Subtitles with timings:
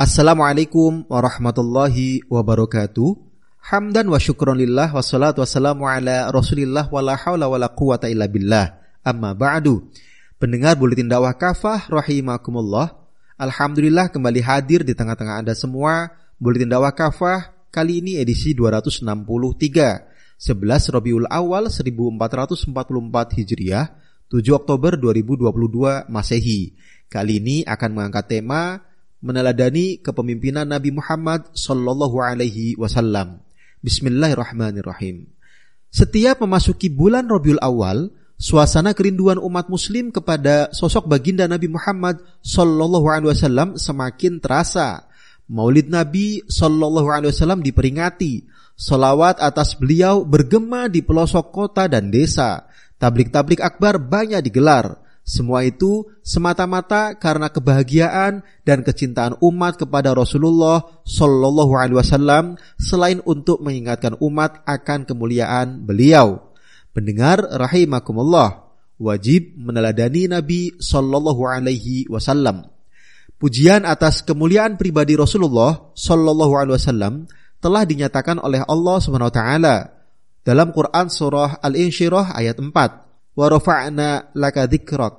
[0.00, 3.20] Assalamualaikum warahmatullahi wabarakatuh.
[3.68, 8.24] Hamdan wa syukron lillah wassalatu wassalamu ala rasulillah wa la hawla wa la quwata illa
[8.24, 8.80] billah.
[9.04, 9.92] Amma ba'du.
[10.40, 12.96] Pendengar Buletin Dakwah Kafah rahimakumullah.
[13.36, 16.08] Alhamdulillah kembali hadir di tengah-tengah Anda semua.
[16.40, 19.04] Buletin Dakwah Kafah kali ini edisi 263.
[19.04, 23.92] 11 Rabiul Awal 1444 Hijriah,
[24.32, 26.72] 7 Oktober 2022 Masehi.
[27.12, 28.88] Kali ini akan mengangkat tema
[29.20, 33.44] meneladani kepemimpinan Nabi Muhammad Sallallahu Alaihi Wasallam.
[33.84, 35.28] Bismillahirrahmanirrahim.
[35.92, 38.08] Setiap memasuki bulan Rabiul Awal,
[38.40, 45.04] suasana kerinduan umat Muslim kepada sosok baginda Nabi Muhammad Sallallahu Alaihi Wasallam semakin terasa.
[45.50, 48.48] Maulid Nabi Sallallahu Alaihi Wasallam diperingati.
[48.80, 52.64] Salawat atas beliau bergema di pelosok kota dan desa.
[52.96, 61.72] Tablik-tablik akbar banyak digelar semua itu semata-mata karena kebahagiaan dan kecintaan umat kepada Rasulullah Shallallahu
[61.78, 66.50] Alaihi Wasallam selain untuk mengingatkan umat akan kemuliaan beliau.
[66.90, 72.66] Pendengar rahimakumullah wajib meneladani Nabi Shallallahu Alaihi Wasallam.
[73.38, 77.14] Pujian atas kemuliaan pribadi Rasulullah Shallallahu Alaihi Wasallam
[77.62, 79.76] telah dinyatakan oleh Allah Subhanahu Wa Taala
[80.42, 85.14] dalam Quran surah Al-Insyirah ayat 4 wa rafa'na laka dzikrak.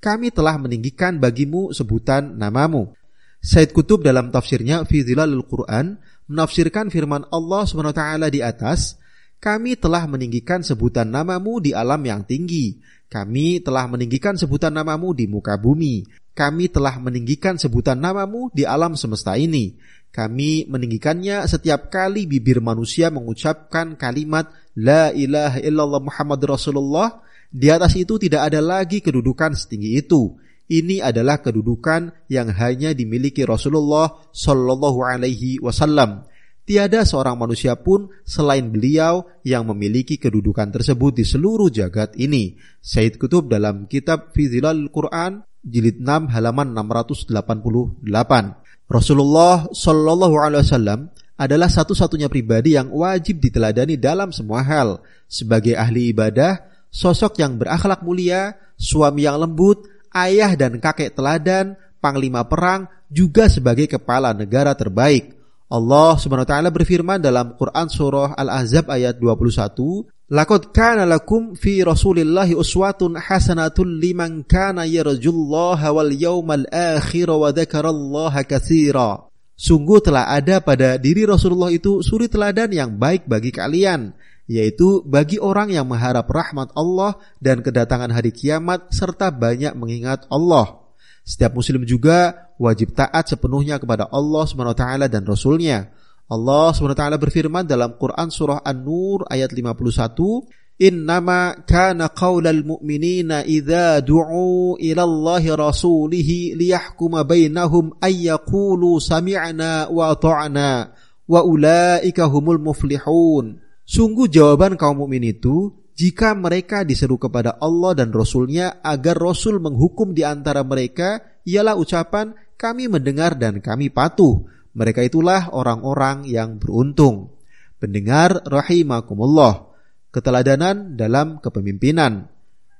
[0.00, 2.94] Kami telah meninggikan bagimu sebutan namamu.
[3.40, 8.98] Said Kutub dalam tafsirnya fi Dhilalul Quran menafsirkan firman Allah taala di atas,
[9.38, 12.82] kami telah meninggikan sebutan namamu di alam yang tinggi.
[13.06, 16.02] Kami telah meninggikan sebutan namamu di muka bumi.
[16.36, 19.78] Kami telah meninggikan sebutan namamu di alam semesta ini.
[20.10, 27.25] Kami meninggikannya setiap kali bibir manusia mengucapkan kalimat La ilaha illallah Muhammad Rasulullah
[27.56, 30.36] di atas itu tidak ada lagi kedudukan setinggi itu.
[30.68, 36.28] Ini adalah kedudukan yang hanya dimiliki Rasulullah Shallallahu Alaihi Wasallam.
[36.66, 42.60] Tiada seorang manusia pun selain beliau yang memiliki kedudukan tersebut di seluruh jagat ini.
[42.82, 48.02] Said Kutub dalam kitab Fizilal Quran jilid 6 halaman 688.
[48.90, 51.00] Rasulullah Shallallahu Alaihi Wasallam
[51.40, 55.00] adalah satu-satunya pribadi yang wajib diteladani dalam semua hal.
[55.30, 59.84] Sebagai ahli ibadah, sosok yang berakhlak mulia, suami yang lembut,
[60.16, 65.36] ayah dan kakek teladan, panglima perang, juga sebagai kepala negara terbaik.
[65.66, 71.82] Allah Subhanahu wa taala berfirman dalam Quran surah Al-Ahzab ayat 21, "Laqad kana lakum fi
[71.82, 79.26] Rasulillahi uswatun hasanatun liman kana yarjullaha wal yawmal akhir wa dzakarallaha katsira."
[79.58, 84.14] Sungguh telah ada pada diri Rasulullah itu suri teladan yang baik bagi kalian
[84.46, 90.86] yaitu bagi orang yang mengharap rahmat Allah dan kedatangan hari kiamat serta banyak mengingat Allah.
[91.26, 95.90] Setiap muslim juga wajib taat sepenuhnya kepada Allah SWT dan Rasulnya.
[96.30, 100.46] Allah SWT berfirman dalam Quran Surah An-Nur ayat 51,
[100.76, 110.92] Innama kana qawlal mu'minina idha du'u ila Allahi rasulihi liyahkuma bainahum ayyakulu sami'na wa ta'na
[111.24, 113.65] wa ulaika humul muflihun.
[113.86, 120.12] Sungguh jawaban kaum mukmin itu jika mereka diseru kepada Allah dan Rasulnya agar Rasul menghukum
[120.12, 124.44] di antara mereka ialah ucapan kami mendengar dan kami patuh.
[124.76, 127.32] Mereka itulah orang-orang yang beruntung.
[127.80, 129.72] Pendengar rahimakumullah.
[130.12, 132.28] Keteladanan dalam kepemimpinan.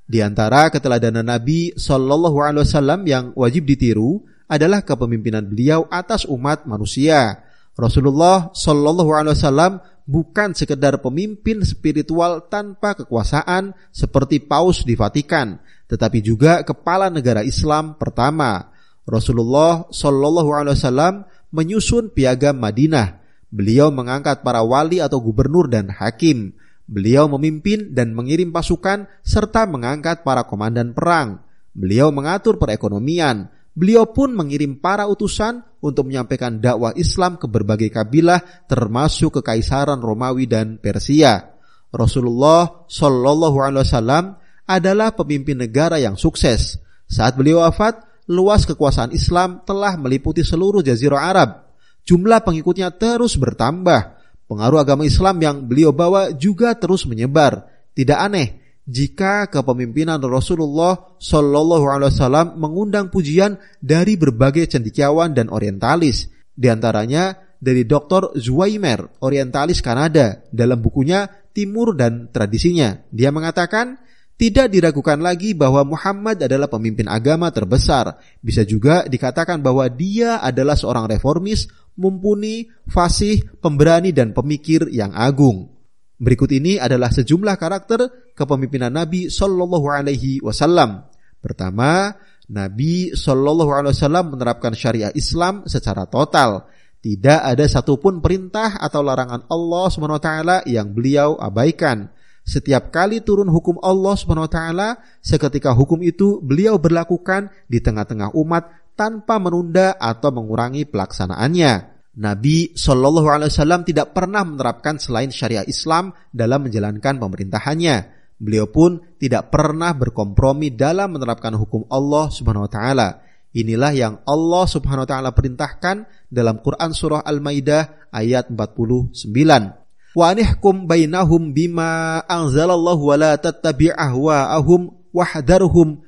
[0.04, 6.68] Di antara keteladanan Nabi Shallallahu Alaihi Wasallam yang wajib ditiru adalah kepemimpinan beliau atas umat
[6.68, 7.45] manusia.
[7.76, 9.72] Rasulullah Shallallahu Alaihi Wasallam
[10.08, 18.00] bukan sekedar pemimpin spiritual tanpa kekuasaan seperti paus di Vatikan, tetapi juga kepala negara Islam
[18.00, 18.72] pertama.
[19.04, 21.14] Rasulullah Shallallahu Alaihi Wasallam
[21.52, 23.22] menyusun piagam Madinah.
[23.52, 26.56] Beliau mengangkat para wali atau gubernur dan hakim.
[26.88, 31.44] Beliau memimpin dan mengirim pasukan serta mengangkat para komandan perang.
[31.76, 38.40] Beliau mengatur perekonomian, Beliau pun mengirim para utusan untuk menyampaikan dakwah Islam ke berbagai kabilah
[38.64, 41.52] termasuk kekaisaran Romawi dan Persia.
[41.92, 44.24] Rasulullah Shallallahu Alaihi Wasallam
[44.64, 46.80] adalah pemimpin negara yang sukses.
[47.04, 48.00] Saat beliau wafat,
[48.32, 51.68] luas kekuasaan Islam telah meliputi seluruh jazirah Arab.
[52.08, 54.16] Jumlah pengikutnya terus bertambah.
[54.48, 57.68] Pengaruh agama Islam yang beliau bawa juga terus menyebar.
[57.92, 66.30] Tidak aneh jika kepemimpinan Rasulullah Shallallahu Alaihi Wasallam mengundang pujian dari berbagai cendikiawan dan orientalis,
[66.54, 68.38] di antaranya dari Dr.
[68.38, 72.94] Zweimer, orientalis Kanada, dalam bukunya Timur dan Tradisinya.
[73.10, 73.98] Dia mengatakan,
[74.36, 78.20] Tidak diragukan lagi bahwa Muhammad adalah pemimpin agama terbesar.
[78.44, 81.64] Bisa juga dikatakan bahwa dia adalah seorang reformis,
[81.96, 85.75] mumpuni, fasih, pemberani, dan pemikir yang agung.
[86.16, 91.04] Berikut ini adalah sejumlah karakter kepemimpinan Nabi Shallallahu Alaihi Wasallam.
[91.44, 92.16] Pertama,
[92.48, 96.64] Nabi Shallallahu Alaihi Wasallam menerapkan syariat Islam secara total.
[97.04, 100.28] Tidak ada satupun perintah atau larangan Allah swt
[100.66, 102.10] yang beliau abaikan.
[102.46, 104.14] Setiap kali turun hukum Allah
[104.46, 104.88] taala,
[105.18, 111.95] seketika hukum itu beliau berlakukan di tengah-tengah umat tanpa menunda atau mengurangi pelaksanaannya.
[112.16, 117.96] Nabi Shallallahu Alaihi Wasallam tidak pernah menerapkan selain syariat Islam dalam menjalankan pemerintahannya.
[118.36, 123.08] Beliau pun tidak pernah berkompromi dalam menerapkan hukum Allah Subhanahu Wa Taala.
[123.56, 129.86] Inilah yang Allah Subhanahu Wa Taala perintahkan dalam Quran surah Al-Maidah ayat 49
[130.16, 134.96] wa anihkum bainahum bima anzalallahu wa tattabi' ahwa'ahum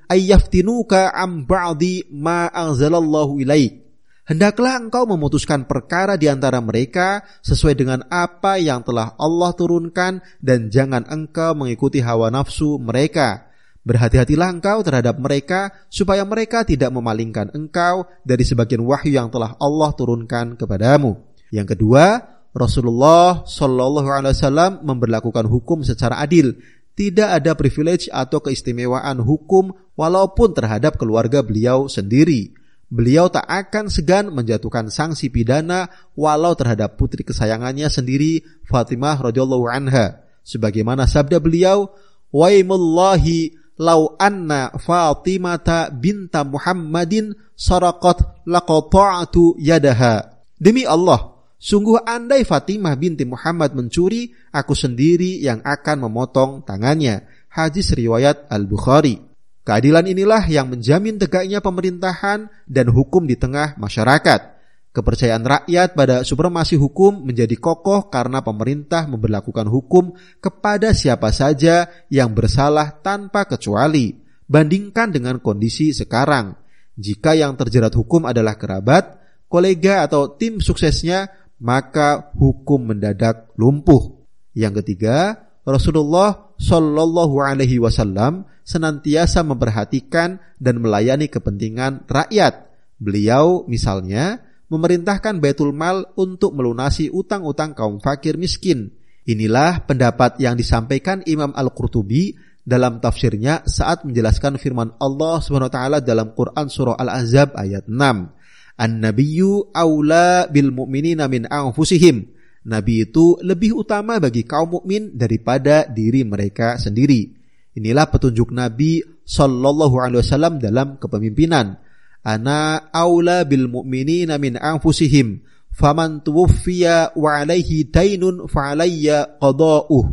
[0.08, 1.44] ayyaftinuka am
[2.12, 3.87] ma anzalallahu ilaik.
[4.28, 10.68] Hendaklah engkau memutuskan perkara di antara mereka sesuai dengan apa yang telah Allah turunkan dan
[10.68, 13.48] jangan engkau mengikuti hawa nafsu mereka.
[13.88, 19.96] Berhati-hatilah engkau terhadap mereka supaya mereka tidak memalingkan engkau dari sebagian wahyu yang telah Allah
[19.96, 21.16] turunkan kepadamu.
[21.48, 22.20] Yang kedua,
[22.52, 26.52] Rasulullah Shallallahu Alaihi Wasallam memperlakukan hukum secara adil.
[26.92, 32.57] Tidak ada privilege atau keistimewaan hukum walaupun terhadap keluarga beliau sendiri.
[32.88, 40.24] Beliau tak akan segan menjatuhkan sanksi pidana walau terhadap putri kesayangannya sendiri Fatimah radhiyallahu anha.
[40.40, 41.92] Sebagaimana sabda beliau,
[42.32, 53.26] "Waimullahi lau anna Fatimata binta Muhammadin saraqat laqata'tu yadaha." Demi Allah, Sungguh andai Fatimah binti
[53.26, 57.26] Muhammad mencuri, aku sendiri yang akan memotong tangannya.
[57.50, 59.27] Hadis riwayat Al-Bukhari.
[59.68, 64.56] Keadilan inilah yang menjamin tegaknya pemerintahan dan hukum di tengah masyarakat.
[64.96, 72.32] Kepercayaan rakyat pada supremasi hukum menjadi kokoh karena pemerintah memperlakukan hukum kepada siapa saja yang
[72.32, 74.16] bersalah tanpa kecuali.
[74.48, 76.56] Bandingkan dengan kondisi sekarang.
[76.96, 79.20] Jika yang terjerat hukum adalah kerabat,
[79.52, 81.28] kolega atau tim suksesnya
[81.60, 84.16] maka hukum mendadak lumpuh.
[84.56, 92.72] Yang ketiga, Rasulullah Shallallahu Alaihi Wasallam senantiasa memperhatikan dan melayani kepentingan rakyat.
[92.96, 94.40] Beliau misalnya
[94.72, 98.96] memerintahkan Baitul Mal untuk melunasi utang-utang kaum fakir miskin.
[99.28, 102.32] Inilah pendapat yang disampaikan Imam Al-Qurtubi
[102.64, 107.96] dalam tafsirnya saat menjelaskan firman Allah SWT dalam Quran surah Al-Ahzab ayat 6
[108.78, 112.37] An-nabiyyu aula bil mu'minina min anfusihim.
[112.66, 117.30] Nabi itu lebih utama bagi kaum mukmin daripada diri mereka sendiri.
[117.78, 121.78] Inilah petunjuk Nabi sallallahu alaihi wasallam dalam kepemimpinan.
[122.26, 125.46] Ana aula bil mu'minina min anfusihim.
[125.70, 130.06] Faman tuwfiya wa alaihi dainun fa alayya qada'uh.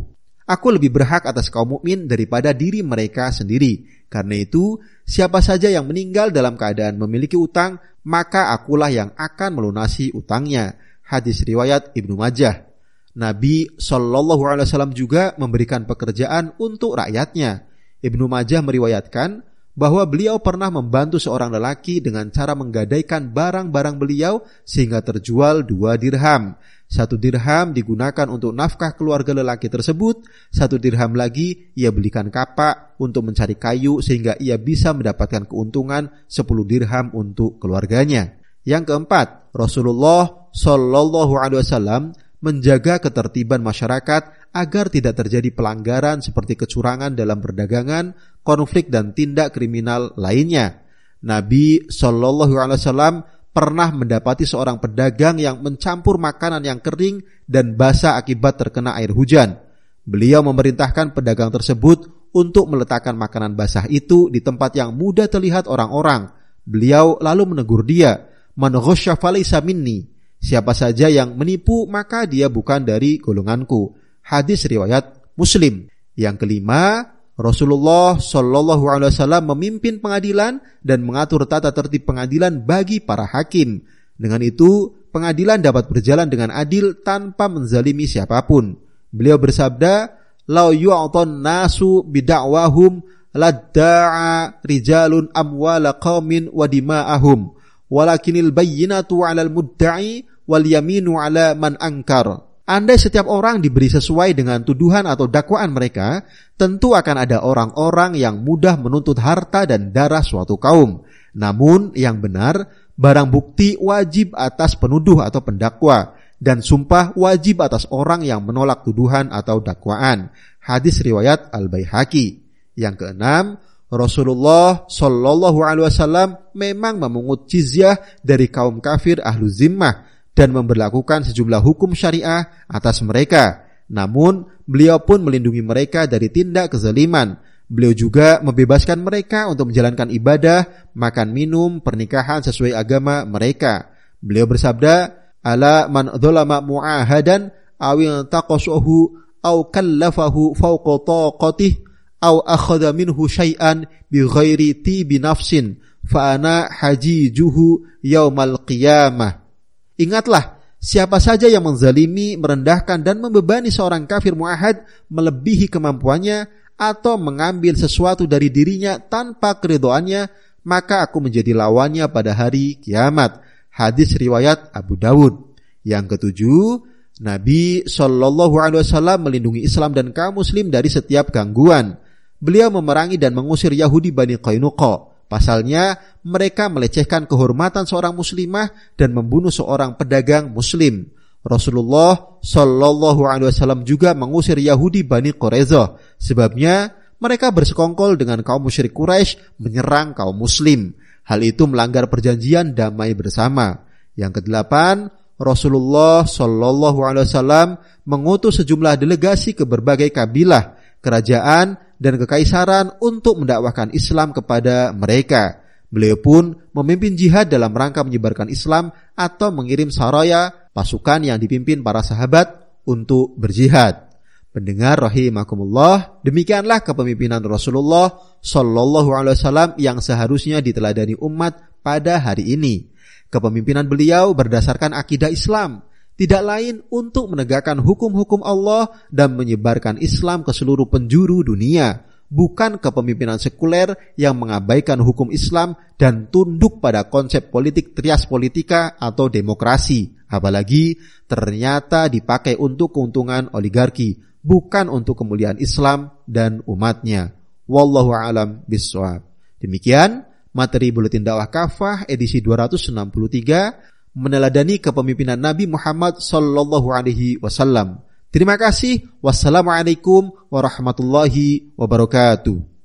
[0.46, 4.06] Aku lebih berhak atas kaum mukmin daripada diri mereka sendiri.
[4.06, 10.14] Karena itu, siapa saja yang meninggal dalam keadaan memiliki utang, maka akulah yang akan melunasi
[10.14, 10.78] utangnya.
[11.06, 12.66] Hadis riwayat Ibnu Majah.
[13.14, 17.62] Nabi Shallallahu Alaihi Wasallam juga memberikan pekerjaan untuk rakyatnya.
[18.02, 19.46] Ibnu Majah meriwayatkan
[19.78, 26.58] bahwa beliau pernah membantu seorang lelaki dengan cara menggadaikan barang-barang beliau sehingga terjual dua dirham.
[26.90, 33.30] Satu dirham digunakan untuk nafkah keluarga lelaki tersebut, satu dirham lagi ia belikan kapak untuk
[33.30, 38.38] mencari kayu sehingga ia bisa mendapatkan keuntungan 10 dirham untuk keluarganya.
[38.66, 47.12] Yang keempat, Rasulullah Shallallahu Alaihi Wasallam menjaga ketertiban masyarakat agar tidak terjadi pelanggaran seperti kecurangan
[47.12, 50.80] dalam perdagangan, konflik dan tindak kriminal lainnya.
[51.20, 53.14] Nabi Shallallahu Alaihi Wasallam
[53.52, 59.60] pernah mendapati seorang pedagang yang mencampur makanan yang kering dan basah akibat terkena air hujan.
[60.08, 66.32] Beliau memerintahkan pedagang tersebut untuk meletakkan makanan basah itu di tempat yang mudah terlihat orang-orang.
[66.64, 68.76] Beliau lalu menegur dia, "Man
[69.64, 73.96] minni." Siapa saja yang menipu maka dia bukan dari golonganku.
[74.22, 75.88] Hadis riwayat Muslim.
[76.16, 83.28] Yang kelima, Rasulullah Shallallahu Alaihi Wasallam memimpin pengadilan dan mengatur tata tertib pengadilan bagi para
[83.28, 83.84] hakim.
[84.16, 88.80] Dengan itu, pengadilan dapat berjalan dengan adil tanpa menzalimi siapa pun.
[89.12, 90.16] Beliau bersabda,
[90.48, 93.04] "Lau yu'ton nasu bidakwahum
[93.36, 97.52] ladda'a rijalun amwala qaumin wa dima'ahum,
[97.92, 104.66] walakinil bayyinatu 'alal mudda'i wal yaminu 'ala man ankar." Andai setiap orang diberi sesuai dengan
[104.66, 106.26] tuduhan atau dakwaan mereka,
[106.58, 111.06] tentu akan ada orang-orang yang mudah menuntut harta dan darah suatu kaum.
[111.38, 112.66] Namun yang benar,
[112.98, 119.30] barang bukti wajib atas penuduh atau pendakwa dan sumpah wajib atas orang yang menolak tuduhan
[119.30, 120.34] atau dakwaan.
[120.60, 122.42] Hadis riwayat Al-Baihaqi.
[122.76, 126.28] Yang keenam, Rasulullah Shallallahu Alaihi Wasallam
[126.58, 133.62] memang memungut jizyah dari kaum kafir ahlu zimmah dan memberlakukan sejumlah hukum syariah atas mereka.
[133.86, 137.38] Namun, beliau pun melindungi mereka dari tindak kezaliman.
[137.70, 143.90] Beliau juga membebaskan mereka untuk menjalankan ibadah, makan minum, pernikahan sesuai agama mereka.
[144.18, 145.14] Beliau bersabda,
[145.46, 148.98] "Ala man dzalama mu'ahadan aw taqasuhu
[149.46, 151.85] aw kallafahu fawqa taqatih
[152.22, 159.42] aw akhadha minhu syai'an bi ghairi tibi nafsin fa ana hajijuhu yaumal qiyamah."
[159.96, 166.46] Ingatlah, siapa saja yang menzalimi, merendahkan dan membebani seorang kafir muahad melebihi kemampuannya
[166.76, 170.28] atau mengambil sesuatu dari dirinya tanpa keridoannya,
[170.68, 173.40] maka aku menjadi lawannya pada hari kiamat.
[173.72, 175.56] Hadis riwayat Abu Dawud.
[175.86, 176.84] Yang ketujuh,
[177.24, 181.96] Nabi Shallallahu Alaihi Wasallam melindungi Islam dan kaum Muslim dari setiap gangguan.
[182.38, 189.50] Beliau memerangi dan mengusir Yahudi Bani Qainuqa Pasalnya, mereka melecehkan kehormatan seorang muslimah dan membunuh
[189.50, 191.10] seorang pedagang muslim.
[191.42, 195.98] Rasulullah Shallallahu Alaihi Wasallam juga mengusir Yahudi Bani Quraiza.
[196.18, 200.94] Sebabnya mereka bersekongkol dengan kaum musyrik Quraisy menyerang kaum Muslim.
[201.26, 203.82] Hal itu melanggar perjanjian damai bersama.
[204.14, 205.10] Yang kedelapan,
[205.42, 207.68] Rasulullah Shallallahu Alaihi Wasallam
[208.06, 215.62] mengutus sejumlah delegasi ke berbagai kabilah, kerajaan, dan kekaisaran untuk mendakwahkan Islam kepada mereka.
[215.86, 222.02] Beliau pun memimpin jihad dalam rangka menyebarkan Islam atau mengirim saraya pasukan yang dipimpin para
[222.02, 222.52] sahabat
[222.84, 224.10] untuk berjihad.
[224.50, 228.08] Pendengar rahimakumullah, demikianlah kepemimpinan Rasulullah
[228.40, 232.90] Shallallahu alaihi wasallam yang seharusnya diteladani umat pada hari ini.
[233.30, 235.85] Kepemimpinan beliau berdasarkan akidah Islam,
[236.16, 243.36] tidak lain untuk menegakkan hukum-hukum Allah dan menyebarkan Islam ke seluruh penjuru dunia, bukan kepemimpinan
[243.36, 250.96] sekuler yang mengabaikan hukum Islam dan tunduk pada konsep politik trias politika atau demokrasi, apalagi
[251.28, 257.36] ternyata dipakai untuk keuntungan oligarki, bukan untuk kemuliaan Islam dan umatnya.
[257.68, 259.20] Wallahu alam biswab.
[259.60, 260.24] Demikian
[260.56, 268.00] materi buletin dakwah kafah edisi 263 meneladani kepemimpinan Nabi Muhammad sallallahu alaihi wasallam.
[268.32, 269.04] Terima kasih.
[269.20, 272.75] Wassalamualaikum warahmatullahi wabarakatuh.